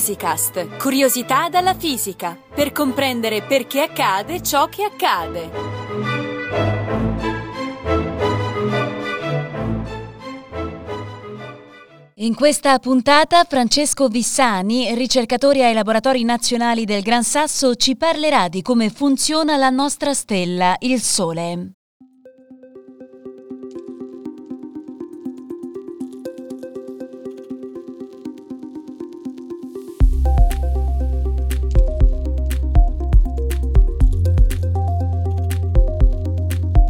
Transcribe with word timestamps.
Fisicast, 0.00 0.76
curiosità 0.76 1.48
dalla 1.48 1.74
fisica, 1.74 2.38
per 2.54 2.70
comprendere 2.70 3.40
perché 3.40 3.80
accade 3.80 4.42
ciò 4.42 4.66
che 4.66 4.84
accade. 4.84 5.50
In 12.16 12.34
questa 12.34 12.78
puntata 12.78 13.44
Francesco 13.44 14.08
Vissani, 14.08 14.94
ricercatore 14.94 15.64
ai 15.64 15.72
laboratori 15.72 16.24
nazionali 16.24 16.84
del 16.84 17.00
Gran 17.00 17.24
Sasso, 17.24 17.74
ci 17.74 17.96
parlerà 17.96 18.48
di 18.48 18.60
come 18.60 18.90
funziona 18.90 19.56
la 19.56 19.70
nostra 19.70 20.12
stella, 20.12 20.76
il 20.80 21.00
Sole. 21.00 21.72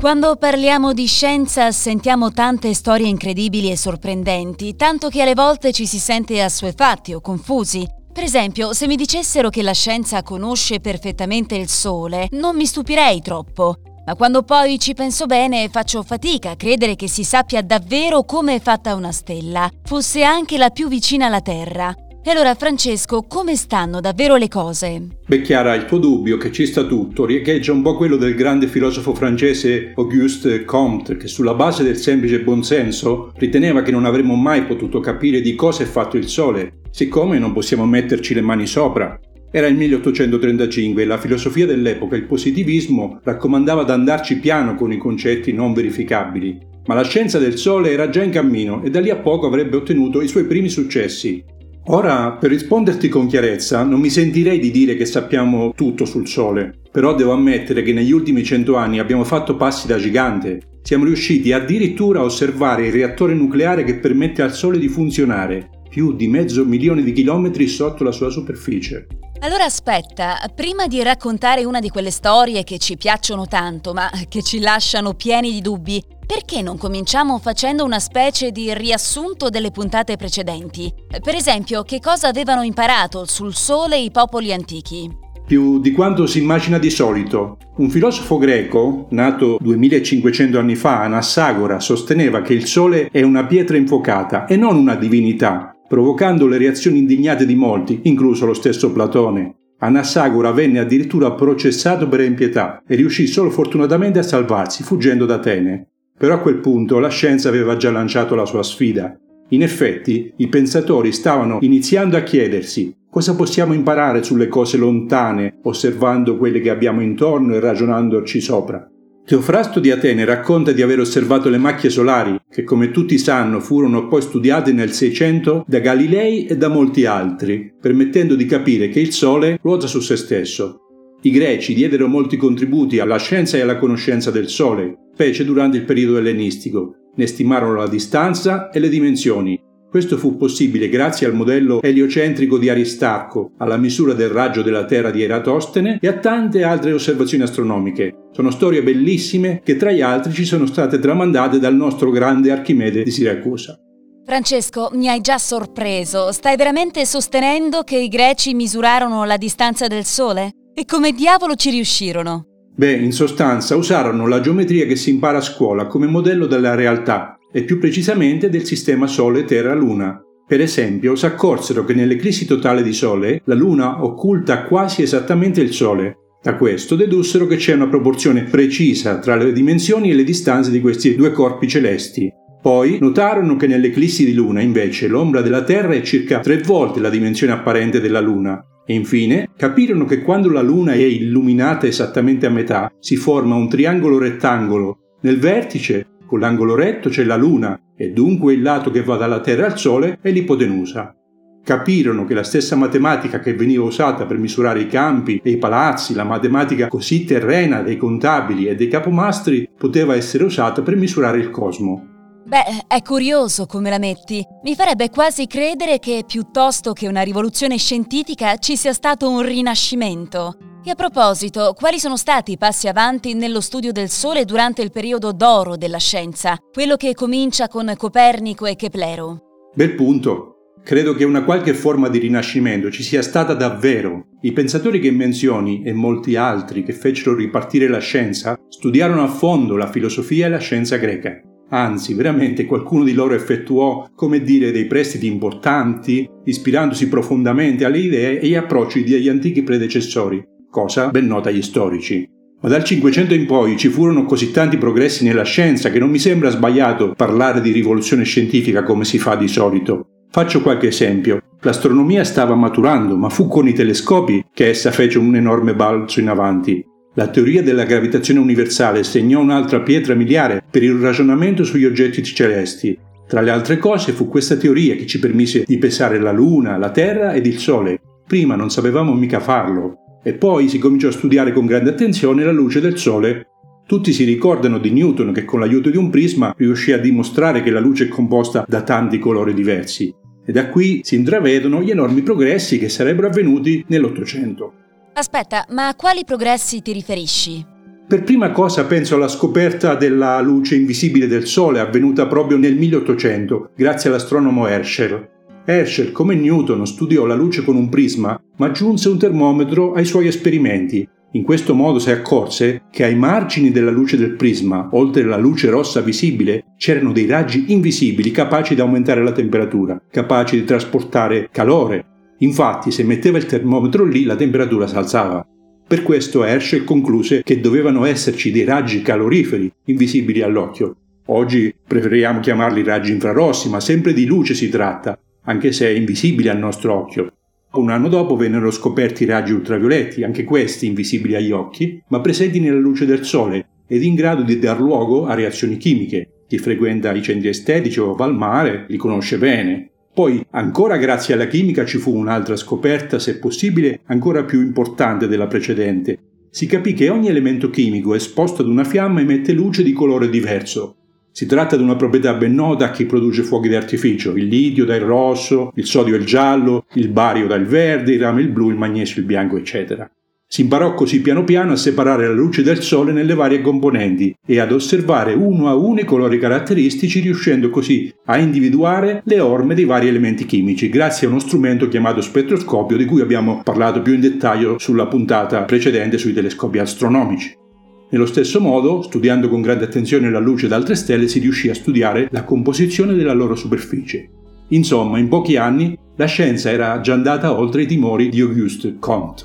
Quando 0.01 0.37
parliamo 0.37 0.95
di 0.95 1.07
scienza 1.07 1.71
sentiamo 1.73 2.33
tante 2.33 2.73
storie 2.73 3.07
incredibili 3.07 3.71
e 3.71 3.77
sorprendenti, 3.77 4.75
tanto 4.75 5.11
che 5.11 5.21
alle 5.21 5.35
volte 5.35 5.73
ci 5.73 5.85
si 5.85 5.99
sente 5.99 6.41
assuefatti 6.41 7.13
o 7.13 7.21
confusi. 7.21 7.87
Per 8.11 8.25
esempio, 8.25 8.73
se 8.73 8.87
mi 8.87 8.97
dicessero 8.97 9.51
che 9.51 9.63
la 9.63 9.75
scienza 9.75 10.23
conosce 10.23 10.81
perfettamente 10.81 11.55
il 11.57 11.69
Sole, 11.69 12.29
non 12.31 12.57
mi 12.57 12.65
stupirei 12.65 13.21
troppo. 13.21 13.75
Ma 14.07 14.15
quando 14.15 14.43
poi 14.43 14.79
ci 14.79 14.95
penso 14.95 15.27
bene 15.27 15.69
faccio 15.69 16.03
fatica 16.03 16.53
a 16.53 16.57
credere 16.57 16.97
che 16.97 17.07
si 17.07 17.23
sappia 17.23 17.61
davvero 17.61 18.25
come 18.25 18.55
è 18.55 18.61
fatta 18.61 18.95
una 18.95 19.13
stella, 19.13 19.69
fosse 19.85 20.23
anche 20.23 20.57
la 20.57 20.71
più 20.71 20.89
vicina 20.89 21.27
alla 21.27 21.43
Terra. 21.43 21.95
E 22.23 22.30
allora 22.30 22.54
Francesco, 22.54 23.23
come 23.23 23.57
stanno 23.57 23.99
davvero 23.99 24.37
le 24.37 24.49
cose? 24.49 25.07
Beh 25.26 25.40
Chiara, 25.40 25.74
il 25.74 25.87
tuo 25.87 25.96
dubbio 25.96 26.37
che 26.37 26.52
ci 26.52 26.66
sta 26.66 26.85
tutto 26.85 27.24
riecheggia 27.24 27.73
un 27.73 27.80
po' 27.80 27.96
quello 27.96 28.16
del 28.16 28.35
grande 28.35 28.66
filosofo 28.66 29.15
francese 29.15 29.95
Auguste 29.96 30.66
Comte, 30.66 31.16
che 31.16 31.29
sulla 31.29 31.54
base 31.54 31.82
del 31.82 31.96
semplice 31.96 32.40
buonsenso 32.40 33.32
riteneva 33.37 33.80
che 33.80 33.90
non 33.90 34.04
avremmo 34.04 34.35
mai 34.35 34.65
potuto 34.66 35.01
capire 35.01 35.40
di 35.40 35.54
cosa 35.54 35.82
è 35.82 35.87
fatto 35.87 36.18
il 36.18 36.29
Sole, 36.29 36.80
siccome 36.90 37.38
non 37.38 37.54
possiamo 37.54 37.87
metterci 37.87 38.34
le 38.34 38.43
mani 38.43 38.66
sopra. 38.66 39.18
Era 39.51 39.68
il 39.68 39.77
1835 39.77 41.01
e 41.01 41.07
la 41.07 41.16
filosofia 41.16 41.65
dell'epoca, 41.65 42.16
il 42.16 42.27
positivismo, 42.27 43.18
raccomandava 43.24 43.82
di 43.82 43.93
andarci 43.93 44.40
piano 44.40 44.74
con 44.74 44.93
i 44.93 44.99
concetti 44.99 45.55
non 45.55 45.73
verificabili. 45.73 46.68
Ma 46.84 46.95
la 46.95 47.05
scienza 47.05 47.38
del 47.38 47.57
Sole 47.57 47.93
era 47.93 48.10
già 48.10 48.23
in 48.23 48.30
cammino 48.30 48.82
e 48.82 48.90
da 48.90 49.01
lì 49.01 49.09
a 49.09 49.16
poco 49.16 49.46
avrebbe 49.46 49.77
ottenuto 49.77 50.21
i 50.21 50.29
suoi 50.29 50.45
primi 50.45 50.68
successi. 50.68 51.59
Ora, 51.93 52.30
per 52.38 52.51
risponderti 52.51 53.09
con 53.09 53.27
chiarezza, 53.27 53.83
non 53.83 53.99
mi 53.99 54.10
sentirei 54.10 54.60
di 54.60 54.71
dire 54.71 54.95
che 54.95 55.05
sappiamo 55.05 55.73
tutto 55.74 56.05
sul 56.05 56.29
Sole, 56.29 56.73
però 56.88 57.16
devo 57.16 57.33
ammettere 57.33 57.83
che 57.83 57.93
negli 57.93 58.13
ultimi 58.13 58.45
cento 58.45 58.77
anni 58.77 59.01
abbiamo 59.01 59.24
fatto 59.24 59.57
passi 59.57 59.88
da 59.88 59.96
gigante. 59.96 60.79
Siamo 60.83 61.05
riusciti 61.05 61.51
addirittura 61.51 62.21
a 62.21 62.24
osservare 62.24 62.87
il 62.87 62.93
reattore 62.93 63.35
nucleare 63.35 63.83
che 63.83 63.96
permette 63.96 64.41
al 64.41 64.53
Sole 64.53 64.78
di 64.78 64.87
funzionare, 64.87 65.80
più 65.91 66.15
di 66.15 66.28
mezzo 66.28 66.65
milione 66.65 67.03
di 67.03 67.12
chilometri 67.12 67.66
sotto 67.66 68.05
la 68.05 68.12
sua 68.12 68.31
superficie. 68.31 69.09
Allora 69.41 69.65
aspetta, 69.65 70.38
prima 70.55 70.87
di 70.87 71.03
raccontare 71.03 71.65
una 71.65 71.81
di 71.81 71.88
quelle 71.88 72.10
storie 72.10 72.62
che 72.62 72.78
ci 72.78 72.97
piacciono 72.97 73.47
tanto, 73.47 73.93
ma 73.93 74.11
che 74.28 74.43
ci 74.43 74.61
lasciano 74.61 75.15
pieni 75.15 75.50
di 75.50 75.61
dubbi, 75.61 76.03
perché 76.27 76.62
non 76.62 76.78
cominciamo 76.78 77.38
facendo 77.38 77.83
una 77.84 77.99
specie 77.99 78.53
di 78.53 78.72
riassunto 78.72 79.49
delle 79.49 79.71
puntate 79.71 80.16
precedenti? 80.16 80.93
Per 81.22 81.34
esempio, 81.34 81.83
che 81.83 81.99
cosa 81.99 82.28
avevano 82.28 82.62
imparato 82.62 83.25
sul 83.25 83.55
Sole 83.55 83.99
i 83.99 84.11
popoli 84.11 84.53
antichi? 84.53 85.28
Più 85.47 85.81
di 85.81 85.91
quanto 85.91 86.27
si 86.27 86.39
immagina 86.39 86.78
di 86.78 86.91
solito. 86.91 87.57
Un 87.78 87.91
filosofo 87.91 88.39
greco, 88.39 89.09
nato 89.11 89.57
2500 89.59 90.59
anni 90.61 90.77
fa, 90.77 91.01
Anassagora, 91.01 91.81
sosteneva 91.81 92.43
che 92.43 92.53
il 92.53 92.67
Sole 92.67 93.09
è 93.11 93.22
una 93.22 93.45
pietra 93.47 93.77
infuocata 93.77 94.45
e 94.45 94.55
non 94.57 94.77
una 94.77 94.95
divinità, 94.95 95.70
provocando 95.91 96.47
le 96.47 96.56
reazioni 96.56 96.99
indignate 96.99 97.45
di 97.45 97.56
molti, 97.56 98.03
incluso 98.05 98.47
lo 98.47 98.55
stesso 98.55 98.93
Platone. 98.93 99.56
Anassagora 99.78 100.53
venne 100.53 100.78
addirittura 100.78 101.33
processato 101.33 102.06
per 102.06 102.21
impietà 102.21 102.81
e 102.87 102.95
riuscì 102.95 103.27
solo 103.27 103.51
fortunatamente 103.51 104.21
a 104.21 104.23
salvarsi, 104.23 104.84
fuggendo 104.84 105.27
da 105.27 105.34
Atene. 105.34 105.89
Però 106.17 106.34
a 106.34 106.39
quel 106.39 106.59
punto 106.59 107.01
la 107.01 107.09
scienza 107.09 107.49
aveva 107.49 107.77
già 107.77 107.91
lanciato 107.91 108.37
la 108.37 108.45
sua 108.45 108.62
sfida. 108.62 109.19
In 109.49 109.65
effetti, 109.65 110.33
i 110.37 110.47
pensatori 110.47 111.11
stavano 111.11 111.59
iniziando 111.61 112.17
a 112.17 112.21
chiedersi 112.22 112.95
cosa 113.11 113.34
possiamo 113.34 113.72
imparare 113.72 114.22
sulle 114.22 114.47
cose 114.47 114.77
lontane, 114.77 115.59
osservando 115.62 116.37
quelle 116.37 116.61
che 116.61 116.71
abbiamo 116.71 117.01
intorno 117.01 117.53
e 117.55 117.59
ragionandoci 117.59 118.41
sopra. 118.41 118.89
Teofrasto 119.25 119.79
di 119.79 119.91
Atene 119.91 120.25
racconta 120.25 120.73
di 120.73 120.83
aver 120.83 120.99
osservato 120.99 121.49
le 121.49 121.59
macchie 121.59 121.89
solari, 121.89 122.37
che 122.51 122.65
come 122.65 122.91
tutti 122.91 123.17
sanno 123.17 123.61
furono 123.61 124.09
poi 124.09 124.23
studiate 124.23 124.73
nel 124.73 124.93
Seicento 124.93 125.65
da 125.69 125.79
Galilei 125.79 126.47
e 126.47 126.57
da 126.57 126.69
molti 126.69 127.05
altri, 127.05 127.73
permettendo 127.81 128.35
di 128.35 128.47
capire 128.47 128.89
che 128.89 128.99
il 128.99 129.13
Sole 129.13 129.59
ruota 129.63 129.87
su 129.87 130.01
se 130.01 130.17
stesso. 130.17 130.81
I 131.23 131.31
greci 131.31 131.75
diedero 131.75 132.09
molti 132.09 132.37
contributi 132.37 132.99
alla 132.99 133.19
scienza 133.19 133.57
e 133.57 133.61
alla 133.61 133.79
conoscenza 133.79 134.31
del 134.31 134.49
Sole, 134.49 135.11
specie 135.13 135.45
durante 135.45 135.77
il 135.77 135.85
periodo 135.85 136.17
ellenistico. 136.17 136.95
Ne 137.15 137.27
stimarono 137.27 137.75
la 137.75 137.89
distanza 137.89 138.71
e 138.71 138.79
le 138.81 138.89
dimensioni. 138.89 139.61
Questo 139.91 140.17
fu 140.19 140.37
possibile 140.37 140.89
grazie 140.89 141.27
al 141.27 141.34
modello 141.34 141.83
eliocentrico 141.83 142.59
di 142.59 142.69
Aristarco, 142.69 143.55
alla 143.59 143.77
misura 143.77 144.12
del 144.12 144.28
raggio 144.28 144.62
della 144.62 144.84
Terra 144.84 145.11
di 145.11 145.21
Eratostene 145.21 145.99
e 146.01 146.06
a 146.06 146.12
tante 146.12 146.62
altre 146.62 146.93
osservazioni 146.93 147.43
astronomiche. 147.43 148.28
Sono 148.31 148.53
storie 148.53 148.84
bellissime 148.84 149.62
che 149.65 149.75
tra 149.75 149.91
gli 149.91 150.01
altri 150.01 150.33
ci 150.33 150.45
sono 150.45 150.67
state 150.67 151.01
tramandate 151.01 151.59
dal 151.59 151.75
nostro 151.75 152.12
grande 152.12 152.53
Archimede 152.53 153.03
di 153.03 153.11
Siracusa. 153.11 153.81
Francesco, 154.25 154.91
mi 154.93 155.09
hai 155.09 155.21
già 155.21 155.39
sorpreso. 155.39 156.31
Stai 156.31 156.55
veramente 156.55 157.05
sostenendo 157.05 157.83
che 157.83 157.97
i 157.99 158.07
greci 158.07 158.55
misurarono 158.55 159.25
la 159.25 159.37
distanza 159.37 159.89
del 159.89 160.05
Sole? 160.05 160.53
E 160.72 160.84
come 160.84 161.11
diavolo 161.11 161.57
ci 161.57 161.71
riuscirono? 161.71 162.45
Beh, 162.77 162.93
in 162.93 163.11
sostanza 163.11 163.75
usarono 163.75 164.28
la 164.28 164.41
geometria 164.41 164.87
che 164.87 164.95
si 164.95 165.11
impara 165.11 165.39
a 165.39 165.43
scuola 165.43 165.89
come 165.89 166.07
modello 166.07 166.47
della 166.47 166.77
realtà 166.77 167.34
e 167.53 167.65
più 167.65 167.78
precisamente 167.78 168.49
del 168.49 168.65
sistema 168.65 169.06
Sole-Terra-Luna. 169.06 170.22
Per 170.47 170.61
esempio, 170.61 171.15
si 171.15 171.27
accorsero 171.27 171.84
che 171.84 171.94
nell'eclissi 171.94 172.44
totale 172.44 172.83
di 172.83 172.93
Sole 172.93 173.43
la 173.44 173.55
Luna 173.55 174.05
occulta 174.05 174.65
quasi 174.65 175.03
esattamente 175.03 175.60
il 175.60 175.72
Sole. 175.72 176.16
Da 176.43 176.56
questo 176.56 176.97
dedussero 176.97 177.47
che 177.47 177.56
c'è 177.56 177.75
una 177.75 177.89
proporzione 177.89 178.44
precisa 178.44 179.19
tra 179.19 179.37
le 179.37 179.53
dimensioni 179.53 180.10
e 180.10 180.15
le 180.15 180.25
distanze 180.25 180.71
di 180.71 180.81
questi 180.81 181.15
due 181.15 181.33
corpi 181.33 181.69
celesti. 181.69 182.33
Poi 182.60 182.99
notarono 183.00 183.56
che 183.56 183.66
nell'eclissi 183.66 184.25
di 184.25 184.34
Luna 184.34 184.60
invece 184.60 185.06
l'ombra 185.06 185.41
della 185.41 185.62
Terra 185.62 185.94
è 185.94 186.03
circa 186.03 186.41
tre 186.41 186.59
volte 186.59 187.00
la 187.00 187.10
dimensione 187.10 187.53
apparente 187.53 188.00
della 188.00 188.21
Luna 188.21 188.62
e 188.84 188.94
infine 188.94 189.50
capirono 189.56 190.05
che 190.05 190.21
quando 190.21 190.50
la 190.50 190.62
Luna 190.62 190.93
è 190.93 190.97
illuminata 190.97 191.87
esattamente 191.87 192.47
a 192.47 192.50
metà 192.50 192.93
si 192.99 193.16
forma 193.16 193.55
un 193.55 193.69
triangolo 193.69 194.19
rettangolo. 194.19 194.99
Nel 195.22 195.39
vertice, 195.39 196.06
con 196.31 196.39
l'angolo 196.39 196.77
retto, 196.77 197.09
c'è 197.09 197.25
la 197.25 197.35
Luna 197.35 197.77
e 197.97 198.13
dunque 198.13 198.53
il 198.53 198.63
lato 198.63 198.93
che 198.93 199.03
va 199.03 199.17
dalla 199.17 199.41
Terra 199.41 199.67
al 199.67 199.77
Sole 199.77 200.21
è 200.23 200.31
l'ipotenusa. 200.31 201.13
Capirono 201.65 202.25
che 202.25 202.35
la 202.35 202.45
stessa 202.45 202.77
matematica 202.77 203.41
che 203.41 203.53
veniva 203.53 203.83
usata 203.83 204.27
per 204.27 204.39
misurare 204.39 204.83
i 204.83 204.87
campi 204.87 205.41
e 205.43 205.51
i 205.51 205.59
palazzi, 205.59 206.15
la 206.15 206.23
matematica 206.23 206.87
così 206.87 207.25
terrena 207.25 207.83
dei 207.83 207.97
contabili 207.97 208.67
e 208.67 208.77
dei 208.77 208.87
capomastri, 208.87 209.69
poteva 209.77 210.15
essere 210.15 210.45
usata 210.45 210.83
per 210.83 210.95
misurare 210.95 211.41
il 211.41 211.51
cosmo. 211.51 212.07
Beh, 212.47 212.84
è 212.87 213.03
curioso 213.03 213.66
come 213.66 213.91
la 213.91 213.99
metti. 213.99 214.41
Mi 214.63 214.77
farebbe 214.77 215.10
quasi 215.10 215.49
credere 215.49 215.99
che 215.99 216.22
piuttosto 216.25 216.93
che 216.93 217.09
una 217.09 217.22
rivoluzione 217.22 217.77
scientifica 217.77 218.57
ci 218.59 218.77
sia 218.77 218.93
stato 218.93 219.28
un 219.28 219.43
rinascimento. 219.43 220.54
E 220.82 220.88
a 220.88 220.94
proposito, 220.94 221.74
quali 221.78 221.98
sono 221.98 222.16
stati 222.16 222.53
i 222.53 222.56
passi 222.56 222.88
avanti 222.88 223.34
nello 223.34 223.60
studio 223.60 223.92
del 223.92 224.09
Sole 224.09 224.47
durante 224.47 224.80
il 224.80 224.91
periodo 224.91 225.30
d'oro 225.30 225.77
della 225.77 225.98
scienza, 225.98 226.56
quello 226.72 226.97
che 226.97 227.12
comincia 227.12 227.68
con 227.68 227.92
Copernico 227.98 228.65
e 228.65 228.77
Keplero? 228.77 229.41
Bel 229.74 229.94
punto. 229.94 230.54
Credo 230.82 231.12
che 231.12 231.24
una 231.24 231.44
qualche 231.44 231.74
forma 231.74 232.09
di 232.09 232.18
rinascimento 232.18 232.91
ci 232.91 233.03
sia 233.03 233.21
stata 233.21 233.53
davvero. 233.53 234.28
I 234.41 234.53
pensatori 234.53 235.00
che 235.00 235.10
menzioni 235.10 235.82
e 235.84 235.92
molti 235.92 236.36
altri 236.36 236.82
che 236.82 236.94
fecero 236.94 237.36
ripartire 237.36 237.86
la 237.86 237.98
scienza 237.98 238.59
studiarono 238.66 239.22
a 239.22 239.28
fondo 239.28 239.77
la 239.77 239.91
filosofia 239.91 240.47
e 240.47 240.48
la 240.48 240.59
scienza 240.59 240.97
greca. 240.97 241.42
Anzi, 241.72 242.15
veramente 242.15 242.65
qualcuno 242.65 243.04
di 243.04 243.12
loro 243.12 243.34
effettuò, 243.34 244.09
come 244.15 244.41
dire, 244.41 244.72
dei 244.72 244.86
prestiti 244.86 245.27
importanti, 245.27 246.28
ispirandosi 246.44 247.09
profondamente 247.09 247.84
alle 247.84 247.98
idee 247.98 248.41
e 248.41 248.47
agli 248.47 248.54
approcci 248.56 249.04
degli 249.04 249.28
antichi 249.28 249.62
predecessori, 249.62 250.42
cosa 250.71 251.09
ben 251.09 251.27
nota 251.27 251.49
agli 251.49 251.63
storici. 251.63 252.27
Ma 252.63 252.69
dal 252.69 252.84
500 252.84 253.34
in 253.34 253.47
poi 253.47 253.77
ci 253.77 253.89
furono 253.89 254.25
così 254.25 254.51
tanti 254.51 254.77
progressi 254.77 255.25
nella 255.25 255.45
scienza 255.45 255.91
che 255.91 255.99
non 255.99 256.11
mi 256.11 256.19
sembra 256.19 256.50
sbagliato 256.50 257.14
parlare 257.17 257.61
di 257.61 257.72
rivoluzione 257.72 258.25
scientifica 258.25 258.82
come 258.82 259.05
si 259.05 259.19
fa 259.19 259.34
di 259.34 259.49
solito. 259.49 260.06
Faccio 260.31 260.61
qualche 260.61 260.88
esempio. 260.88 261.40
L'astronomia 261.62 262.22
stava 262.22 262.55
maturando, 262.55 263.17
ma 263.17 263.28
fu 263.28 263.49
con 263.49 263.67
i 263.67 263.72
telescopi 263.72 264.44
che 264.52 264.69
essa 264.69 264.90
fece 264.93 265.19
un 265.19 265.34
enorme 265.34 265.75
balzo 265.75 266.20
in 266.20 266.28
avanti. 266.28 266.84
La 267.14 267.28
teoria 267.28 267.62
della 267.62 267.84
gravitazione 267.84 268.38
universale 268.38 269.02
segnò 269.02 269.40
un'altra 269.40 269.81
pietra 269.81 270.14
miliare 270.14 270.62
per 270.70 270.82
il 270.84 270.94
ragionamento 270.94 271.64
sugli 271.64 271.84
oggetti 271.84 272.23
celesti. 272.23 272.96
Tra 273.26 273.40
le 273.40 273.50
altre 273.50 273.78
cose 273.78 274.12
fu 274.12 274.28
questa 274.28 274.56
teoria 274.56 274.94
che 274.94 275.06
ci 275.06 275.19
permise 275.19 275.64
di 275.66 275.78
pesare 275.78 276.20
la 276.20 276.32
Luna, 276.32 276.76
la 276.76 276.90
Terra 276.90 277.32
ed 277.32 277.46
il 277.46 277.58
Sole. 277.58 278.00
Prima 278.26 278.55
non 278.55 278.70
sapevamo 278.70 279.12
mica 279.12 279.40
farlo. 279.40 280.00
E 280.22 280.34
poi 280.34 280.69
si 280.69 280.78
cominciò 280.78 281.08
a 281.08 281.12
studiare 281.12 281.52
con 281.52 281.67
grande 281.67 281.90
attenzione 281.90 282.44
la 282.44 282.52
luce 282.52 282.81
del 282.81 282.99
Sole. 282.99 283.46
Tutti 283.87 284.12
si 284.12 284.25
ricordano 284.25 284.78
di 284.78 284.90
Newton 284.90 285.32
che 285.32 285.44
con 285.44 285.61
l'aiuto 285.61 285.90
di 285.90 285.96
un 285.96 286.11
prisma 286.11 286.55
riuscì 286.56 286.93
a 286.93 286.99
dimostrare 286.99 287.62
che 287.62 287.70
la 287.70 287.81
luce 287.81 288.05
è 288.05 288.08
composta 288.08 288.64
da 288.69 288.82
tanti 288.82 289.19
colori 289.19 289.55
diversi. 289.55 290.14
E 290.44 290.52
da 290.52 290.69
qui 290.69 291.00
si 291.02 291.17
intravedono 291.17 291.82
gli 291.82 291.90
enormi 291.90 292.22
progressi 292.22 292.78
che 292.78 292.88
sarebbero 292.88 293.28
avvenuti 293.28 293.84
nell'Ottocento. 293.88 294.75
Aspetta, 295.12 295.67
ma 295.70 295.88
a 295.88 295.94
quali 295.94 296.23
progressi 296.25 296.82
ti 296.82 296.93
riferisci? 296.93 297.66
Per 298.06 298.25
prima 298.25 298.50
cosa 298.50 298.87
penso 298.87 299.14
alla 299.14 299.28
scoperta 299.28 299.94
della 299.94 300.40
luce 300.40 300.75
invisibile 300.75 301.28
del 301.28 301.46
Sole 301.46 301.78
avvenuta 301.78 302.26
proprio 302.26 302.58
nel 302.58 302.76
1800, 302.76 303.70
grazie 303.76 304.11
all'astronomo 304.11 304.66
Herschel. 304.66 305.28
Herschel, 305.64 306.12
come 306.12 306.34
Newton, 306.34 306.86
studiò 306.86 307.26
la 307.26 307.34
luce 307.34 307.62
con 307.62 307.76
un 307.76 307.88
prisma, 307.88 308.40
ma 308.56 308.66
aggiunse 308.66 309.08
un 309.08 309.18
termometro 309.18 309.92
ai 309.92 310.04
suoi 310.04 310.26
esperimenti. 310.26 311.06
In 311.32 311.44
questo 311.44 311.74
modo 311.74 312.00
si 312.00 312.10
accorse 312.10 312.82
che 312.90 313.04
ai 313.04 313.14
margini 313.14 313.70
della 313.70 313.92
luce 313.92 314.16
del 314.16 314.34
prisma, 314.34 314.88
oltre 314.92 315.22
alla 315.22 315.36
luce 315.36 315.70
rossa 315.70 316.00
visibile, 316.00 316.64
c'erano 316.76 317.12
dei 317.12 317.26
raggi 317.26 317.66
invisibili 317.68 318.32
capaci 318.32 318.74
di 318.74 318.80
aumentare 318.80 319.22
la 319.22 319.30
temperatura, 319.30 320.00
capaci 320.10 320.56
di 320.56 320.64
trasportare 320.64 321.48
calore. 321.52 322.04
Infatti, 322.38 322.90
se 322.90 323.04
metteva 323.04 323.38
il 323.38 323.46
termometro 323.46 324.04
lì, 324.04 324.24
la 324.24 324.34
temperatura 324.34 324.88
si 324.88 324.96
alzava. 324.96 325.46
Per 325.86 326.02
questo 326.02 326.42
Herschel 326.42 326.84
concluse 326.84 327.42
che 327.44 327.60
dovevano 327.60 328.04
esserci 328.04 328.50
dei 328.50 328.64
raggi 328.64 329.02
caloriferi 329.02 329.70
invisibili 329.84 330.40
all'occhio. 330.40 330.96
Oggi 331.26 331.72
preferiamo 331.86 332.40
chiamarli 332.40 332.82
raggi 332.82 333.12
infrarossi, 333.12 333.68
ma 333.68 333.78
sempre 333.78 334.12
di 334.12 334.24
luce 334.24 334.54
si 334.54 334.68
tratta, 334.68 335.16
anche 335.42 335.72
se 335.72 335.87
è 335.87 335.90
invisibile 335.90 336.50
al 336.50 336.58
nostro 336.58 336.94
occhio. 336.94 337.32
Un 337.72 337.90
anno 337.90 338.08
dopo 338.08 338.34
vennero 338.37 338.70
scoperti 338.70 339.22
i 339.22 339.26
raggi 339.26 339.52
ultravioletti, 339.52 340.25
anche 340.25 340.42
questi 340.42 340.87
invisibili 340.87 341.37
agli 341.37 341.52
occhi, 341.52 342.02
ma 342.08 342.20
presenti 342.20 342.58
nella 342.58 342.81
luce 342.81 343.06
del 343.06 343.25
Sole 343.25 343.66
ed 343.87 344.02
in 344.02 344.14
grado 344.14 344.42
di 344.42 344.58
dar 344.58 344.81
luogo 344.81 345.26
a 345.26 345.34
reazioni 345.34 345.76
chimiche. 345.76 346.44
Chi 346.48 346.58
frequenta 346.58 347.12
i 347.12 347.22
centri 347.22 347.48
estetici 347.48 348.00
o 348.00 348.14
va 348.14 348.25
al 348.25 348.34
mare 348.34 348.87
li 348.88 348.96
conosce 348.96 349.38
bene. 349.38 349.88
Poi, 350.12 350.44
ancora 350.50 350.96
grazie 350.96 351.34
alla 351.34 351.46
chimica, 351.46 351.84
ci 351.84 351.98
fu 351.98 352.12
un'altra 352.12 352.56
scoperta, 352.56 353.20
se 353.20 353.38
possibile, 353.38 354.00
ancora 354.06 354.42
più 354.42 354.60
importante 354.60 355.28
della 355.28 355.46
precedente. 355.46 356.19
Si 356.50 356.66
capì 356.66 356.94
che 356.94 357.08
ogni 357.08 357.28
elemento 357.28 357.70
chimico 357.70 358.16
esposto 358.16 358.62
ad 358.62 358.69
una 358.69 358.82
fiamma 358.82 359.20
emette 359.20 359.52
luce 359.52 359.84
di 359.84 359.92
colore 359.92 360.28
diverso, 360.28 360.96
si 361.40 361.46
tratta 361.46 361.75
di 361.75 361.82
una 361.82 361.96
proprietà 361.96 362.34
ben 362.34 362.52
nota 362.52 362.84
a 362.84 362.90
chi 362.90 363.06
produce 363.06 363.42
fuochi 363.42 363.70
d'artificio, 363.70 364.37
il 364.37 364.44
lidio 364.44 364.84
dà 364.84 364.94
il 364.94 365.00
rosso, 365.00 365.72
il 365.76 365.87
sodio 365.87 366.14
il 366.14 366.26
giallo, 366.26 366.84
il 366.96 367.08
bario 367.08 367.46
dà 367.46 367.54
il 367.54 367.64
verde, 367.64 368.12
il 368.12 368.20
rame 368.20 368.42
il 368.42 368.48
blu, 368.48 368.69
il 368.69 368.76
magnesio 368.76 369.22
il 369.22 369.26
bianco, 369.26 369.56
eccetera. 369.56 370.06
Si 370.46 370.60
imparò 370.60 370.92
così 370.92 371.22
piano 371.22 371.42
piano 371.42 371.72
a 371.72 371.76
separare 371.76 372.26
la 372.26 372.34
luce 372.34 372.62
del 372.62 372.82
sole 372.82 373.12
nelle 373.12 373.32
varie 373.32 373.62
componenti 373.62 374.37
e 374.44 374.60
ad 374.60 374.70
osservare 374.70 375.32
uno 375.32 375.69
a 375.69 375.75
uno 375.75 376.00
i 376.00 376.04
colori 376.04 376.38
caratteristici 376.38 377.20
riuscendo 377.20 377.70
così 377.70 378.12
a 378.26 378.37
individuare 378.37 379.22
le 379.25 379.40
orme 379.40 379.75
dei 379.75 379.87
vari 379.87 380.08
elementi 380.08 380.44
chimici 380.44 380.90
grazie 380.90 381.26
a 381.26 381.31
uno 381.31 381.38
strumento 381.38 381.88
chiamato 381.88 382.20
spettroscopio 382.20 382.98
di 382.98 383.06
cui 383.06 383.22
abbiamo 383.22 383.62
parlato 383.64 384.02
più 384.02 384.12
in 384.12 384.20
dettaglio 384.20 384.78
sulla 384.78 385.06
puntata 385.06 385.62
precedente 385.62 386.19
sui 386.19 386.34
telescopi 386.34 386.76
astronomici. 386.76 387.56
Nello 388.12 388.26
stesso 388.26 388.60
modo, 388.60 389.02
studiando 389.02 389.48
con 389.48 389.62
grande 389.62 389.84
attenzione 389.84 390.30
la 390.30 390.40
luce 390.40 390.66
da 390.66 390.74
altre 390.74 390.96
stelle, 390.96 391.28
si 391.28 391.38
riuscì 391.38 391.68
a 391.68 391.74
studiare 391.74 392.28
la 392.32 392.42
composizione 392.42 393.14
della 393.14 393.32
loro 393.32 393.54
superficie. 393.54 394.28
Insomma, 394.68 395.18
in 395.18 395.28
pochi 395.28 395.56
anni 395.56 395.96
la 396.16 396.26
scienza 396.26 396.70
era 396.70 397.00
già 397.00 397.12
andata 397.12 397.56
oltre 397.56 397.82
i 397.82 397.86
timori 397.86 398.28
di 398.28 398.40
Auguste 398.40 398.96
Comte. 398.98 399.44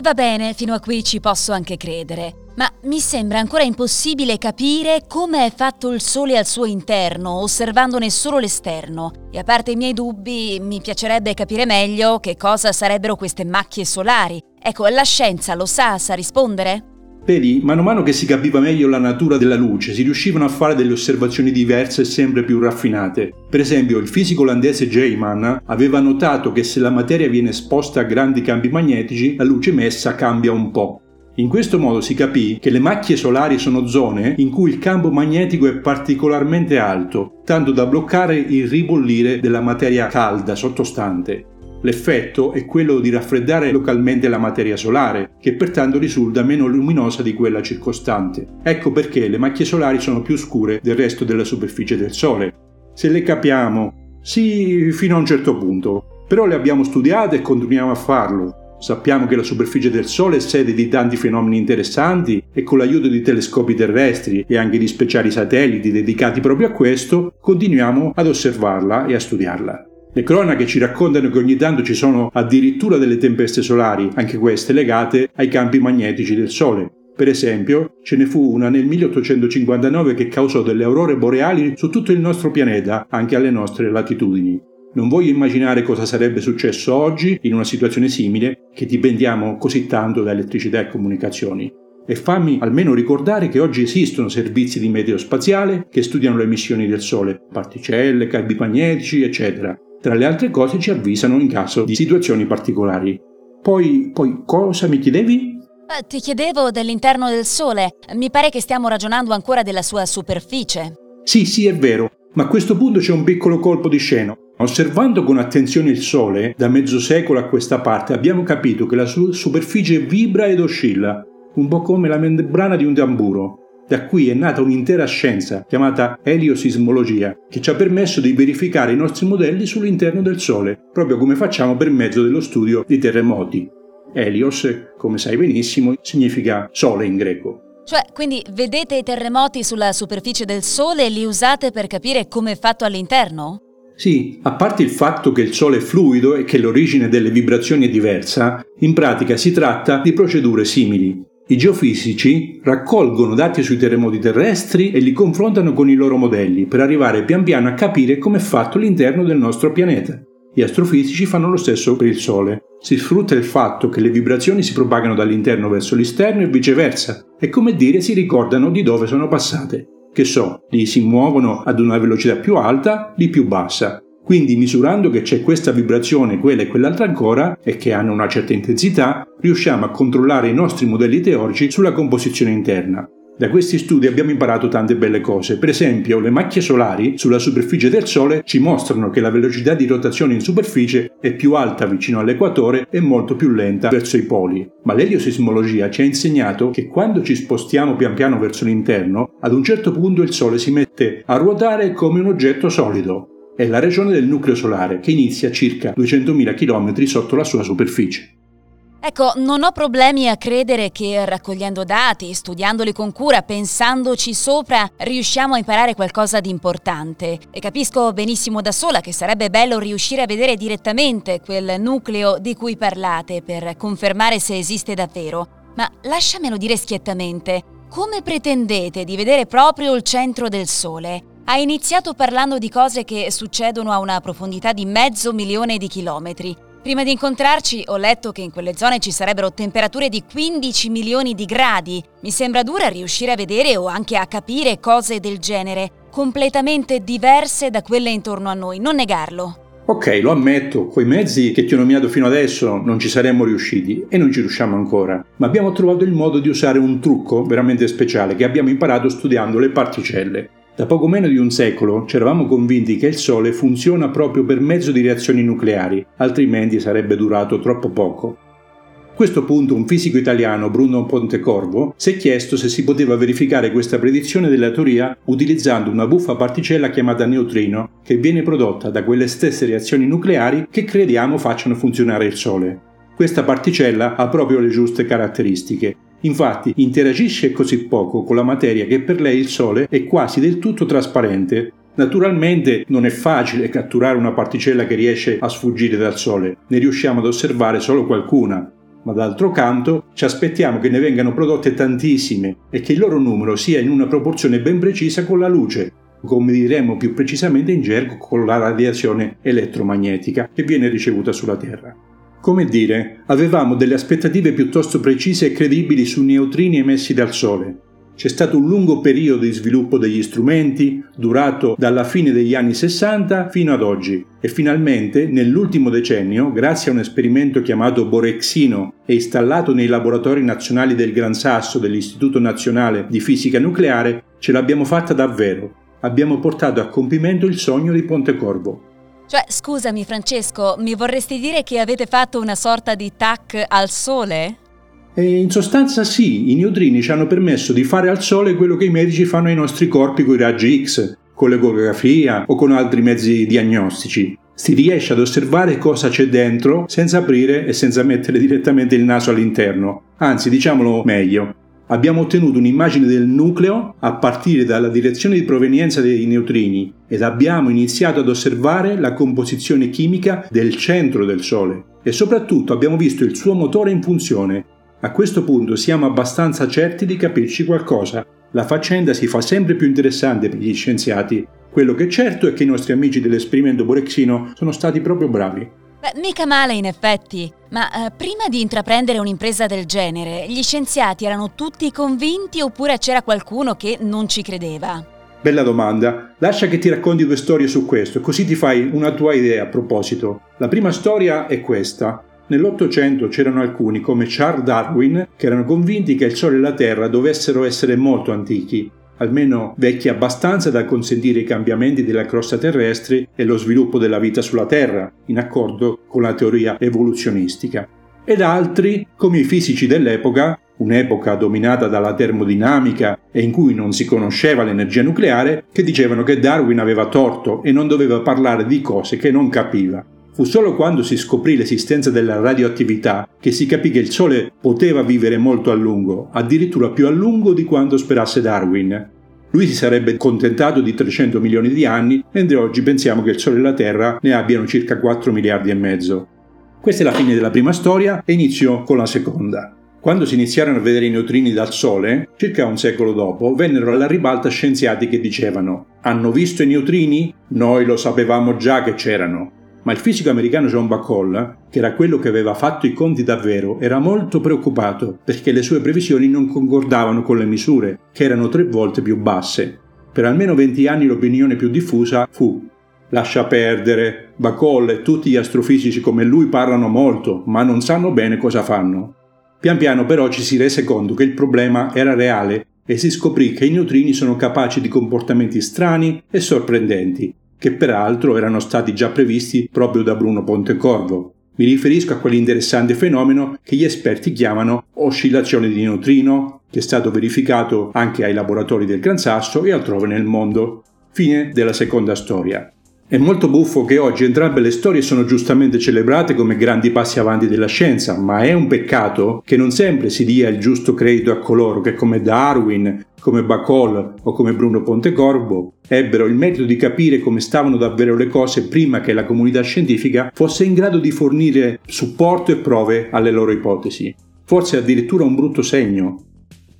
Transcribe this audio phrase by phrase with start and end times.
[0.00, 5.02] Va bene, fino a qui ci posso anche credere, ma mi sembra ancora impossibile capire
[5.06, 9.28] come è fatto il Sole al suo interno, osservandone solo l'esterno.
[9.30, 13.84] E a parte i miei dubbi, mi piacerebbe capire meglio che cosa sarebbero queste macchie
[13.84, 14.40] solari.
[14.58, 16.84] Ecco, la scienza lo sa, sa rispondere?
[17.30, 20.48] Vedi, mano a mano che si capiva meglio la natura della luce, si riuscivano a
[20.48, 23.32] fare delle osservazioni diverse e sempre più raffinate.
[23.48, 28.02] Per esempio, il fisico olandese Jayman aveva notato che se la materia viene esposta a
[28.02, 31.02] grandi campi magnetici, la luce emessa cambia un po'.
[31.36, 35.12] In questo modo si capì che le macchie solari sono zone in cui il campo
[35.12, 41.49] magnetico è particolarmente alto, tanto da bloccare il ribollire della materia calda sottostante.
[41.82, 47.32] L'effetto è quello di raffreddare localmente la materia solare, che pertanto risulta meno luminosa di
[47.32, 48.46] quella circostante.
[48.62, 52.52] Ecco perché le macchie solari sono più scure del resto della superficie del Sole.
[52.94, 57.90] Se le capiamo, sì, fino a un certo punto, però le abbiamo studiate e continuiamo
[57.90, 58.76] a farlo.
[58.78, 63.08] Sappiamo che la superficie del Sole è sede di tanti fenomeni interessanti e con l'aiuto
[63.08, 69.06] di telescopi terrestri e anche di speciali satelliti dedicati proprio a questo, continuiamo ad osservarla
[69.06, 69.89] e a studiarla.
[70.12, 74.72] Le cronache ci raccontano che ogni tanto ci sono addirittura delle tempeste solari, anche queste
[74.72, 76.90] legate ai campi magnetici del Sole.
[77.14, 82.10] Per esempio, ce ne fu una nel 1859 che causò delle aurore boreali su tutto
[82.10, 84.60] il nostro pianeta, anche alle nostre latitudini.
[84.94, 90.24] Non voglio immaginare cosa sarebbe successo oggi in una situazione simile che dipendiamo così tanto
[90.24, 91.72] da elettricità e comunicazioni.
[92.04, 96.88] E fammi almeno ricordare che oggi esistono servizi di meteo spaziale che studiano le emissioni
[96.88, 99.78] del Sole, particelle, campi magnetici, eccetera.
[100.00, 103.20] Tra le altre cose ci avvisano in caso di situazioni particolari.
[103.60, 105.58] Poi, poi cosa mi chiedevi?
[105.98, 107.96] Eh, ti chiedevo dell'interno del Sole.
[108.14, 110.94] Mi pare che stiamo ragionando ancora della sua superficie.
[111.22, 114.34] Sì, sì, è vero, ma a questo punto c'è un piccolo colpo di scena.
[114.56, 119.06] Osservando con attenzione il Sole, da mezzo secolo a questa parte, abbiamo capito che la
[119.06, 121.22] sua superficie vibra ed oscilla,
[121.56, 123.69] un po' come la membrana di un tamburo.
[123.90, 128.96] Da qui è nata un'intera scienza chiamata eliosismologia, che ci ha permesso di verificare i
[128.96, 133.68] nostri modelli sull'interno del Sole, proprio come facciamo per mezzo dello studio di terremoti.
[134.14, 137.82] Helios, come sai benissimo, significa sole in greco.
[137.84, 142.52] Cioè, quindi vedete i terremoti sulla superficie del Sole e li usate per capire come
[142.52, 143.58] è fatto all'interno?
[143.96, 147.88] Sì, a parte il fatto che il Sole è fluido e che l'origine delle vibrazioni
[147.88, 151.26] è diversa, in pratica si tratta di procedure simili.
[151.50, 156.78] I geofisici raccolgono dati sui terremoti terrestri e li confrontano con i loro modelli per
[156.78, 160.22] arrivare pian piano a capire come è fatto l'interno del nostro pianeta.
[160.54, 162.60] Gli astrofisici fanno lo stesso per il Sole.
[162.78, 167.48] Si sfrutta il fatto che le vibrazioni si propagano dall'interno verso l'esterno e viceversa, e
[167.48, 169.86] come dire si ricordano di dove sono passate.
[170.12, 175.10] Che so, li si muovono ad una velocità più alta, di più bassa, quindi misurando
[175.10, 179.84] che c'è questa vibrazione, quella e quell'altra ancora, e che hanno una certa intensità, riusciamo
[179.84, 183.08] a controllare i nostri modelli teorici sulla composizione interna.
[183.40, 185.56] Da questi studi abbiamo imparato tante belle cose.
[185.56, 189.86] Per esempio, le macchie solari sulla superficie del Sole ci mostrano che la velocità di
[189.86, 194.70] rotazione in superficie è più alta vicino all'equatore e molto più lenta verso i poli.
[194.82, 199.64] Ma l'eliosismologia ci ha insegnato che quando ci spostiamo pian piano verso l'interno, ad un
[199.64, 203.29] certo punto il Sole si mette a ruotare come un oggetto solido
[203.60, 207.62] è la regione del nucleo solare che inizia a circa 200.000 km sotto la sua
[207.62, 208.36] superficie.
[209.02, 215.54] Ecco, non ho problemi a credere che raccogliendo dati, studiandoli con cura, pensandoci sopra, riusciamo
[215.54, 217.38] a imparare qualcosa di importante.
[217.50, 222.54] E capisco benissimo da sola che sarebbe bello riuscire a vedere direttamente quel nucleo di
[222.54, 225.72] cui parlate per confermare se esiste davvero.
[225.76, 231.29] Ma lasciamelo dire schiettamente, come pretendete di vedere proprio il centro del Sole?
[231.50, 236.56] Ha iniziato parlando di cose che succedono a una profondità di mezzo milione di chilometri.
[236.80, 241.34] Prima di incontrarci ho letto che in quelle zone ci sarebbero temperature di 15 milioni
[241.34, 242.00] di gradi.
[242.20, 247.68] Mi sembra dura riuscire a vedere o anche a capire cose del genere, completamente diverse
[247.70, 249.82] da quelle intorno a noi, non negarlo.
[249.86, 254.06] Ok, lo ammetto, coi mezzi che ti ho nominato fino adesso non ci saremmo riusciti
[254.08, 257.88] e non ci riusciamo ancora, ma abbiamo trovato il modo di usare un trucco veramente
[257.88, 260.50] speciale che abbiamo imparato studiando le particelle.
[260.80, 264.60] Da poco meno di un secolo ci eravamo convinti che il Sole funziona proprio per
[264.60, 268.38] mezzo di reazioni nucleari, altrimenti sarebbe durato troppo poco.
[269.10, 273.72] A questo punto un fisico italiano, Bruno Pontecorvo, si è chiesto se si poteva verificare
[273.72, 279.26] questa predizione della teoria utilizzando una buffa particella chiamata neutrino, che viene prodotta da quelle
[279.26, 282.80] stesse reazioni nucleari che crediamo facciano funzionare il Sole.
[283.14, 289.00] Questa particella ha proprio le giuste caratteristiche Infatti interagisce così poco con la materia che
[289.00, 291.72] per lei il Sole è quasi del tutto trasparente.
[291.94, 297.20] Naturalmente non è facile catturare una particella che riesce a sfuggire dal Sole, ne riusciamo
[297.20, 298.70] ad osservare solo qualcuna,
[299.02, 303.56] ma d'altro canto ci aspettiamo che ne vengano prodotte tantissime e che il loro numero
[303.56, 305.92] sia in una proporzione ben precisa con la luce,
[306.24, 311.94] come diremmo più precisamente in gergo con la radiazione elettromagnetica che viene ricevuta sulla Terra.
[312.40, 317.76] Come dire, avevamo delle aspettative piuttosto precise e credibili sui neutrini emessi dal Sole.
[318.16, 323.50] C'è stato un lungo periodo di sviluppo degli strumenti, durato dalla fine degli anni 60
[323.50, 329.74] fino ad oggi, e finalmente, nell'ultimo decennio, grazie a un esperimento chiamato Borexino e installato
[329.74, 335.74] nei laboratori nazionali del Gran Sasso dell'Istituto Nazionale di Fisica Nucleare, ce l'abbiamo fatta davvero.
[336.00, 338.88] Abbiamo portato a compimento il sogno di Pontecorvo.
[339.30, 344.56] Cioè, scusami Francesco, mi vorresti dire che avete fatto una sorta di tac al sole?
[345.14, 348.86] E in sostanza sì, i neutrini ci hanno permesso di fare al sole quello che
[348.86, 353.02] i medici fanno ai nostri corpi con i raggi X, con l'ecografia o con altri
[353.02, 354.36] mezzi diagnostici.
[354.52, 359.30] Si riesce ad osservare cosa c'è dentro senza aprire e senza mettere direttamente il naso
[359.30, 360.02] all'interno.
[360.16, 361.54] Anzi, diciamolo meglio,
[361.90, 367.68] abbiamo ottenuto un'immagine del nucleo a partire dalla direzione di provenienza dei neutrini ed abbiamo
[367.68, 373.36] iniziato ad osservare la composizione chimica del centro del Sole e soprattutto abbiamo visto il
[373.36, 374.64] suo motore in funzione.
[375.00, 378.24] A questo punto siamo abbastanza certi di capirci qualcosa.
[378.52, 381.46] La faccenda si fa sempre più interessante per gli scienziati.
[381.70, 385.68] Quello che è certo è che i nostri amici dell'esperimento Borexino sono stati proprio bravi.
[386.00, 391.26] Beh, mica male in effetti, ma eh, prima di intraprendere un'impresa del genere, gli scienziati
[391.26, 395.04] erano tutti convinti oppure c'era qualcuno che non ci credeva?
[395.42, 396.34] Bella domanda.
[396.38, 399.66] Lascia che ti racconti due storie su questo, così ti fai una tua idea a
[399.66, 400.40] proposito.
[400.56, 402.24] La prima storia è questa.
[402.46, 407.08] Nell'Ottocento c'erano alcuni, come Charles Darwin, che erano convinti che il Sole e la Terra
[407.08, 413.44] dovessero essere molto antichi almeno vecchi abbastanza da consentire i cambiamenti della crosta terrestre e
[413.44, 417.88] lo sviluppo della vita sulla Terra, in accordo con la teoria evoluzionistica.
[418.24, 424.04] Ed altri, come i fisici dell'epoca, un'epoca dominata dalla termodinamica e in cui non si
[424.04, 429.16] conosceva l'energia nucleare, che dicevano che Darwin aveva torto e non doveva parlare di cose
[429.16, 430.04] che non capiva.
[430.32, 435.02] Fu solo quando si scoprì l'esistenza della radioattività che si capì che il Sole poteva
[435.02, 439.08] vivere molto a lungo, addirittura più a lungo di quanto sperasse Darwin.
[439.50, 443.58] Lui si sarebbe contentato di 300 milioni di anni, mentre oggi pensiamo che il Sole
[443.58, 446.26] e la Terra ne abbiano circa 4 miliardi e mezzo.
[446.80, 449.74] Questa è la fine della prima storia e inizio con la seconda.
[450.00, 454.06] Quando si iniziarono a vedere i neutrini dal Sole, circa un secolo dopo, vennero alla
[454.06, 457.34] ribalta scienziati che dicevano Hanno visto i neutrini?
[457.48, 459.58] Noi lo sapevamo già che c'erano.
[459.82, 463.78] Ma il fisico americano John Bacall, che era quello che aveva fatto i conti davvero,
[463.80, 468.64] era molto preoccupato perché le sue previsioni non concordavano con le misure, che erano tre
[468.64, 469.78] volte più basse.
[470.12, 472.68] Per almeno 20 anni l'opinione più diffusa fu
[473.12, 478.36] Lascia perdere, Bacall e tutti gli astrofisici come lui parlano molto, ma non sanno bene
[478.36, 479.14] cosa fanno.
[479.58, 483.52] Pian piano però ci si rese conto che il problema era reale e si scoprì
[483.52, 489.10] che i neutrini sono capaci di comportamenti strani e sorprendenti, che peraltro erano stati già
[489.10, 491.34] previsti proprio da Bruno Pontecorvo.
[491.56, 497.10] Mi riferisco a quell'interessante fenomeno che gli esperti chiamano oscillazione di neutrino, che è stato
[497.10, 500.84] verificato anche ai laboratori del Gran Sasso e altrove nel mondo.
[501.12, 502.72] Fine della seconda storia.
[503.10, 507.48] È molto buffo che oggi entrambe le storie sono giustamente celebrate come grandi passi avanti
[507.48, 511.38] della scienza, ma è un peccato che non sempre si dia il giusto credito a
[511.38, 517.18] coloro che come Darwin, come Bacall o come Bruno Pontecorvo ebbero il merito di capire
[517.18, 521.80] come stavano davvero le cose prima che la comunità scientifica fosse in grado di fornire
[521.86, 524.14] supporto e prove alle loro ipotesi.
[524.44, 526.26] Forse addirittura un brutto segno,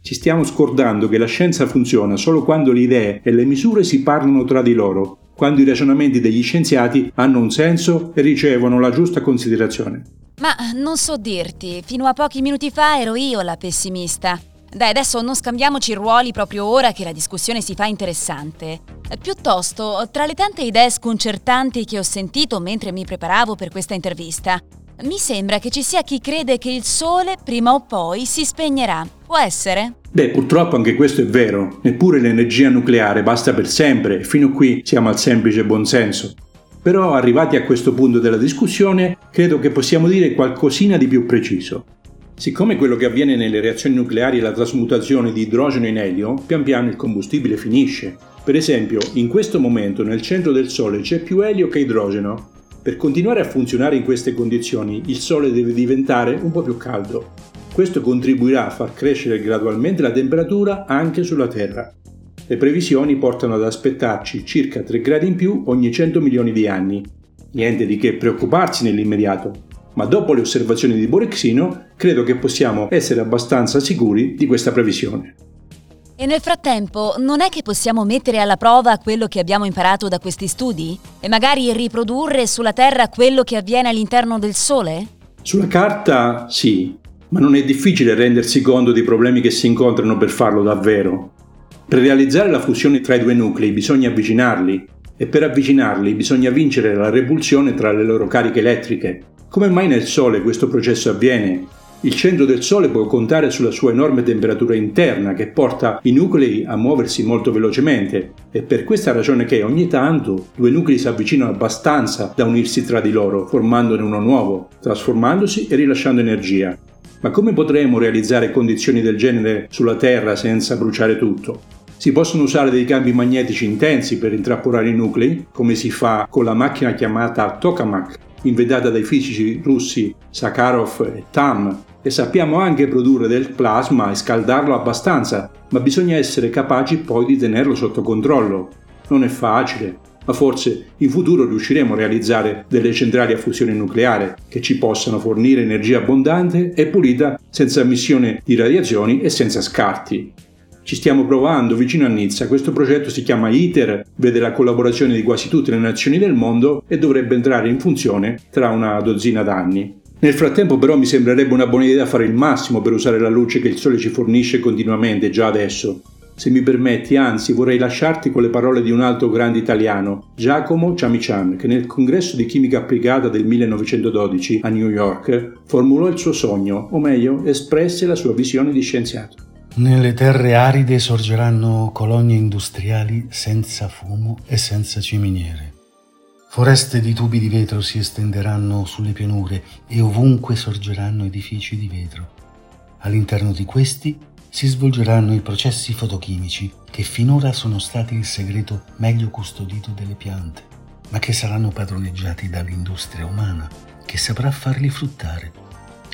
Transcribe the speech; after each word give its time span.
ci 0.01 0.15
stiamo 0.15 0.45
scordando 0.45 1.09
che 1.09 1.19
la 1.19 1.27
scienza 1.27 1.67
funziona 1.67 2.15
solo 2.15 2.45
quando 2.45 2.71
le 2.71 2.81
idee 2.83 3.21
e 3.25 3.33
le 3.33 3.45
misure 3.45 3.83
si 3.83 4.05
parlano 4.05 4.45
tra 4.45 4.63
di 4.63 4.75
loro 4.75 5.20
quando 5.41 5.63
i 5.63 5.65
ragionamenti 5.65 6.21
degli 6.21 6.43
scienziati 6.43 7.11
hanno 7.15 7.39
un 7.39 7.51
senso 7.51 8.13
e 8.15 8.21
ricevono 8.21 8.79
la 8.79 8.91
giusta 8.91 9.23
considerazione. 9.23 10.03
Ma 10.41 10.55
non 10.75 10.99
so 10.99 11.17
dirti, 11.17 11.83
fino 11.83 12.05
a 12.05 12.13
pochi 12.13 12.43
minuti 12.43 12.71
fa 12.71 13.01
ero 13.01 13.15
io 13.15 13.41
la 13.41 13.57
pessimista. 13.57 14.39
Dai, 14.71 14.91
adesso 14.91 15.23
non 15.23 15.35
scambiamoci 15.35 15.95
ruoli 15.95 16.31
proprio 16.31 16.67
ora 16.67 16.93
che 16.93 17.05
la 17.05 17.13
discussione 17.13 17.63
si 17.63 17.75
fa 17.75 17.87
interessante. 17.87 18.81
Piuttosto, 19.19 20.07
tra 20.13 20.27
le 20.27 20.35
tante 20.35 20.61
idee 20.61 20.91
sconcertanti 20.91 21.87
che 21.87 21.99
ho 21.99 22.03
sentito 22.03 22.61
mentre 22.61 22.93
mi 22.93 23.07
preparavo 23.07 23.55
per 23.55 23.71
questa 23.71 23.95
intervista, 23.95 24.61
mi 25.03 25.17
sembra 25.17 25.59
che 25.59 25.71
ci 25.71 25.83
sia 25.83 26.03
chi 26.03 26.21
crede 26.21 26.59
che 26.59 26.71
il 26.71 26.83
sole 26.83 27.37
prima 27.43 27.73
o 27.73 27.85
poi 27.87 28.27
si 28.27 28.45
spegnerà. 28.45 29.07
Può 29.27 29.39
essere? 29.39 29.95
Beh, 30.11 30.31
purtroppo 30.31 30.77
anche 30.77 30.95
questo 30.95 31.21
è 31.21 31.27
vero. 31.27 31.79
Neppure 31.83 32.21
l'energia 32.21 32.69
nucleare 32.69 33.23
basta 33.23 33.55
per 33.55 33.67
sempre 33.67 34.25
fino 34.25 34.51
qui 34.51 34.83
siamo 34.85 35.09
al 35.09 35.19
semplice 35.19 35.65
buonsenso. 35.65 36.35
Però 36.83 37.13
arrivati 37.13 37.57
a 37.57 37.65
questo 37.65 37.93
punto 37.93 38.19
della 38.19 38.37
discussione, 38.37 39.17
credo 39.31 39.59
che 39.59 39.71
possiamo 39.71 40.09
dire 40.09 40.35
qualcosina 40.35 40.97
di 40.97 41.07
più 41.07 41.27
preciso. 41.27 41.85
Siccome 42.35 42.77
quello 42.77 42.97
che 42.97 43.05
avviene 43.05 43.37
nelle 43.37 43.61
reazioni 43.61 43.95
nucleari 43.95 44.39
è 44.39 44.41
la 44.41 44.53
trasmutazione 44.53 45.31
di 45.31 45.43
idrogeno 45.43 45.87
in 45.87 45.99
elio, 45.99 46.43
pian 46.47 46.63
piano 46.63 46.89
il 46.89 46.97
combustibile 46.97 47.59
finisce. 47.59 48.17
Per 48.43 48.57
esempio, 48.57 48.99
in 49.15 49.29
questo 49.29 49.61
momento 49.61 50.03
nel 50.03 50.23
centro 50.23 50.51
del 50.51 50.71
Sole 50.71 51.01
c'è 51.01 51.21
più 51.21 51.41
elio 51.43 51.69
che 51.69 51.81
idrogeno, 51.81 52.49
per 52.83 52.97
continuare 52.97 53.41
a 53.41 53.45
funzionare 53.45 53.97
in 53.97 54.05
queste 54.05 54.33
condizioni, 54.33 55.03
il 55.07 55.17
Sole 55.17 55.53
deve 55.53 55.75
diventare 55.75 56.39
un 56.41 56.51
po' 56.51 56.63
più 56.63 56.79
caldo. 56.79 57.33
Questo 57.75 58.01
contribuirà 58.01 58.67
a 58.67 58.71
far 58.71 58.95
crescere 58.95 59.41
gradualmente 59.43 60.01
la 60.01 60.11
temperatura 60.11 60.87
anche 60.87 61.23
sulla 61.23 61.47
Terra. 61.47 61.93
Le 62.47 62.57
previsioni 62.57 63.17
portano 63.17 63.55
ad 63.55 63.65
aspettarci 63.65 64.47
circa 64.47 64.81
3 64.81 65.01
gradi 65.03 65.27
in 65.27 65.37
più 65.37 65.65
ogni 65.67 65.93
100 65.93 66.23
milioni 66.23 66.53
di 66.53 66.67
anni. 66.67 67.05
Niente 67.53 67.85
di 67.85 67.99
che 67.99 68.15
preoccuparsi 68.15 68.85
nell'immediato, 68.85 69.53
ma 69.95 70.07
dopo 70.07 70.33
le 70.33 70.41
osservazioni 70.41 70.95
di 70.95 71.07
Borexino 71.07 71.89
credo 71.97 72.23
che 72.23 72.37
possiamo 72.37 72.89
essere 72.91 73.21
abbastanza 73.21 73.79
sicuri 73.79 74.35
di 74.35 74.47
questa 74.47 74.73
previsione. 74.73 75.35
E 76.21 76.27
nel 76.27 76.41
frattempo, 76.41 77.15
non 77.17 77.41
è 77.41 77.49
che 77.49 77.63
possiamo 77.63 78.05
mettere 78.05 78.41
alla 78.41 78.59
prova 78.59 78.99
quello 78.99 79.27
che 79.27 79.41
abbiamo 79.41 79.65
imparato 79.65 80.07
da 80.07 80.19
questi 80.19 80.49
studi? 80.49 80.99
E 81.19 81.31
magari 81.31 81.73
riprodurre 81.73 82.47
sulla 82.47 82.75
Terra 82.75 83.09
quello 83.09 83.43
che 83.43 83.57
avviene 83.57 83.89
all'interno 83.89 84.39
del 84.39 84.53
Sole? 84.53 85.07
Sulla 85.41 85.67
carta 85.67 86.47
sì, 86.51 86.95
ma 87.29 87.41
non 87.41 87.55
è 87.55 87.65
difficile 87.65 88.13
rendersi 88.13 88.61
conto 88.61 88.93
dei 88.93 89.03
problemi 89.03 89.41
che 89.41 89.51
si 89.51 89.67
incontrano 89.67 90.19
per 90.19 90.29
farlo 90.29 90.63
davvero. 90.63 91.33
Per 91.89 91.99
realizzare 91.99 92.51
la 92.51 92.61
fusione 92.61 93.01
tra 93.01 93.15
i 93.15 93.21
due 93.21 93.33
nuclei 93.33 93.71
bisogna 93.71 94.11
avvicinarli 94.11 94.89
e 95.17 95.27
per 95.27 95.45
avvicinarli 95.45 96.13
bisogna 96.13 96.51
vincere 96.51 96.95
la 96.95 97.09
repulsione 97.09 97.73
tra 97.73 97.93
le 97.93 98.05
loro 98.05 98.27
cariche 98.27 98.59
elettriche. 98.59 99.23
Come 99.49 99.71
mai 99.71 99.89
nel 99.89 100.05
Sole 100.05 100.43
questo 100.43 100.69
processo 100.69 101.09
avviene? 101.09 101.79
Il 102.03 102.15
centro 102.15 102.47
del 102.47 102.63
Sole 102.63 102.89
può 102.89 103.05
contare 103.05 103.51
sulla 103.51 103.71
sua 103.71 103.91
enorme 103.91 104.23
temperatura 104.23 104.75
interna 104.75 105.35
che 105.35 105.49
porta 105.49 106.01
i 106.05 106.13
nuclei 106.13 106.65
a 106.65 106.75
muoversi 106.75 107.23
molto 107.25 107.53
velocemente. 107.53 108.33
È 108.51 108.63
per 108.63 108.85
questa 108.85 109.13
ragione 109.13 109.45
che 109.45 109.63
ogni 109.63 109.87
tanto 109.87 110.47
due 110.57 110.71
nuclei 110.71 110.97
si 110.97 111.09
avvicinano 111.09 111.51
abbastanza 111.51 112.33
da 112.35 112.47
unirsi 112.47 112.87
tra 112.87 113.03
di 113.03 113.11
loro, 113.11 113.47
formandone 113.47 114.01
uno 114.01 114.19
nuovo, 114.19 114.69
trasformandosi 114.81 115.67
e 115.67 115.77
rilasciando 115.77 116.23
energia. 116.23 116.75
Ma 117.21 117.29
come 117.29 117.53
potremo 117.53 117.99
realizzare 117.99 118.51
condizioni 118.51 119.03
del 119.03 119.19
genere 119.19 119.67
sulla 119.69 119.97
Terra 119.97 120.37
senza 120.37 120.77
bruciare 120.77 121.19
tutto? 121.19 121.61
Si 121.99 122.13
possono 122.13 122.45
usare 122.45 122.71
dei 122.71 122.87
campi 122.87 123.13
magnetici 123.13 123.67
intensi 123.67 124.17
per 124.17 124.33
intrappolare 124.33 124.89
i 124.89 124.95
nuclei, 124.95 125.49
come 125.53 125.75
si 125.75 125.91
fa 125.91 126.27
con 126.31 126.45
la 126.45 126.55
macchina 126.55 126.95
chiamata 126.95 127.59
tokamak, 127.59 128.17
inventata 128.43 128.91
dai 128.91 129.05
fisici 129.05 129.61
russi 129.63 130.15
Sakharov 130.31 131.13
e 131.15 131.25
Tam, 131.31 131.85
e 132.03 132.11
sappiamo 132.11 132.59
anche 132.59 132.89
produrre 132.89 133.29
del 133.29 133.51
plasma 133.51 134.11
e 134.11 134.15
scaldarlo 134.15 134.75
abbastanza, 134.75 135.51
ma 135.71 135.81
bisogna 135.81 136.17
essere 136.17 136.49
capaci 136.49 136.99
poi 136.99 137.27
di 137.27 137.37
tenerlo 137.37 137.75
sotto 137.75 138.03
controllo. 138.03 138.69
Non 139.09 139.25
è 139.25 139.29
facile, 139.29 139.99
ma 140.25 140.33
forse 140.33 140.87
in 140.99 141.11
futuro 141.11 141.47
riusciremo 141.47 141.95
a 141.95 141.97
realizzare 141.97 142.65
delle 142.69 142.93
centrali 142.93 143.33
a 143.33 143.39
fusione 143.39 143.73
nucleare 143.73 144.37
che 144.49 144.61
ci 144.61 144.79
possano 144.79 145.19
fornire 145.19 145.63
energia 145.63 145.99
abbondante 145.99 146.73
e 146.75 146.87
pulita 146.87 147.39
senza 147.51 147.81
emissione 147.81 148.41
di 148.45 148.55
radiazioni 148.55 149.21
e 149.21 149.29
senza 149.29 149.61
scarti. 149.61 150.33
Ci 150.83 150.97
stiamo 150.97 151.27
provando 151.27 151.77
vicino 151.77 152.07
a 152.07 152.09
Nizza, 152.09 152.49
questo 152.49 152.73
progetto 152.73 153.11
si 153.11 153.23
chiama 153.23 153.49
ITER, 153.49 154.05
vede 154.17 154.41
la 154.41 154.53
collaborazione 154.53 155.15
di 155.15 155.23
quasi 155.23 155.49
tutte 155.49 155.71
le 155.71 155.79
nazioni 155.79 156.19
del 156.19 156.35
mondo 156.35 156.83
e 156.89 156.99
dovrebbe 156.99 157.35
entrare 157.35 157.69
in 157.69 157.79
funzione 157.79 158.39
tra 158.51 158.71
una 158.71 159.01
dozzina 159.01 159.43
d'anni. 159.43 159.99
Nel 160.21 160.35
frattempo 160.35 160.79
però 160.79 160.97
mi 160.97 161.07
sembrerebbe 161.07 161.55
una 161.55 161.67
buona 161.67 161.87
idea 161.87 162.05
fare 162.07 162.25
il 162.25 162.35
massimo 162.35 162.83
per 162.83 162.93
usare 162.93 163.19
la 163.19 163.29
luce 163.29 163.61
che 163.61 163.69
il 163.69 163.77
Sole 163.77 163.99
ci 163.99 164.09
fornisce 164.09 164.61
continuamente 164.61 165.31
già 165.31 165.47
adesso. 165.47 166.03
Se 166.35 166.51
mi 166.51 166.63
permetti, 166.63 167.17
anzi, 167.17 167.53
vorrei 167.53 167.79
lasciarti 167.79 168.31
con 168.31 168.43
le 168.43 168.49
parole 168.49 168.83
di 168.83 168.91
un 168.91 169.03
altro 169.03 169.29
grande 169.29 169.59
italiano, 169.59 170.33
Giacomo 170.35 170.95
Ciamician, 170.95 171.57
che 171.57 171.67
nel 171.67 171.87
congresso 171.87 172.35
di 172.37 172.47
chimica 172.47 172.79
applicata 172.79 173.29
del 173.29 173.45
1912 173.45 174.61
a 174.63 174.71
New 174.71 174.89
York 174.89 175.53
formulò 175.67 176.09
il 176.09 176.19
suo 176.19 176.33
sogno, 176.33 176.89
o 176.93 176.99
meglio, 176.99 177.45
espresse 177.45 178.07
la 178.07 178.15
sua 178.15 178.33
visione 178.33 178.73
di 178.73 178.81
scienziato. 178.81 179.50
Nelle 179.73 180.15
terre 180.15 180.57
aride 180.57 180.99
sorgeranno 180.99 181.93
colonie 181.93 182.37
industriali 182.37 183.29
senza 183.31 183.89
fumo 183.89 184.37
e 184.47 184.57
senza 184.57 185.01
ciminiere. 185.01 185.73
Foreste 186.49 187.01
di 187.01 187.15
tubi 187.15 187.39
di 187.39 187.49
vetro 187.49 187.81
si 187.81 187.99
estenderanno 187.99 188.85
sulle 188.85 189.13
pianure 189.13 189.63
e 189.87 190.01
ovunque 190.01 190.57
sorgeranno 190.57 191.25
edifici 191.25 191.79
di 191.79 191.87
vetro. 191.87 192.35
All'interno 192.99 193.53
di 193.53 193.65
questi 193.65 194.19
si 194.49 194.67
svolgeranno 194.67 195.33
i 195.33 195.41
processi 195.41 195.93
fotochimici 195.93 196.73
che 196.91 197.05
finora 197.05 197.53
sono 197.53 197.79
stati 197.79 198.17
il 198.17 198.25
segreto 198.25 198.83
meglio 198.97 199.31
custodito 199.31 199.93
delle 199.95 200.15
piante, 200.15 200.65
ma 201.11 201.21
che 201.21 201.33
saranno 201.33 201.69
padroneggiati 201.69 202.51
dall'industria 202.51 203.25
umana, 203.25 203.69
che 204.05 204.19
saprà 204.19 204.51
farli 204.51 204.91
fruttare, 204.91 205.53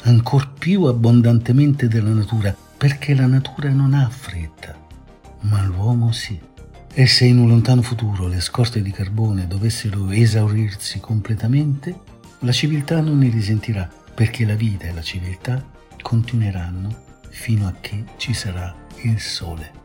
ancor 0.03 0.53
più 0.53 0.85
abbondantemente 0.85 1.89
della 1.89 2.11
natura, 2.11 2.55
perché 2.77 3.15
la 3.15 3.27
natura 3.27 3.71
non 3.71 3.95
ha 3.95 4.09
fretta, 4.09 4.77
ma 5.41 5.63
l'uomo 5.63 6.13
sì. 6.13 6.39
E 6.93 7.07
se 7.07 7.25
in 7.25 7.39
un 7.39 7.49
lontano 7.49 7.83
futuro 7.83 8.27
le 8.27 8.41
scorte 8.41 8.83
di 8.83 8.91
carbone 8.91 9.47
dovessero 9.47 10.11
esaurirsi 10.11 10.99
completamente, 11.01 11.99
la 12.41 12.53
civiltà 12.53 13.01
non 13.01 13.19
ne 13.19 13.29
risentirà, 13.29 13.89
perché 14.15 14.45
la 14.45 14.55
vita 14.55 14.87
e 14.87 14.93
la 14.93 15.03
civiltà 15.03 15.63
continueranno 16.01 17.05
fino 17.29 17.67
a 17.67 17.75
che 17.81 18.05
ci 18.17 18.33
sarà 18.33 18.75
il 19.03 19.21
sole. 19.21 19.85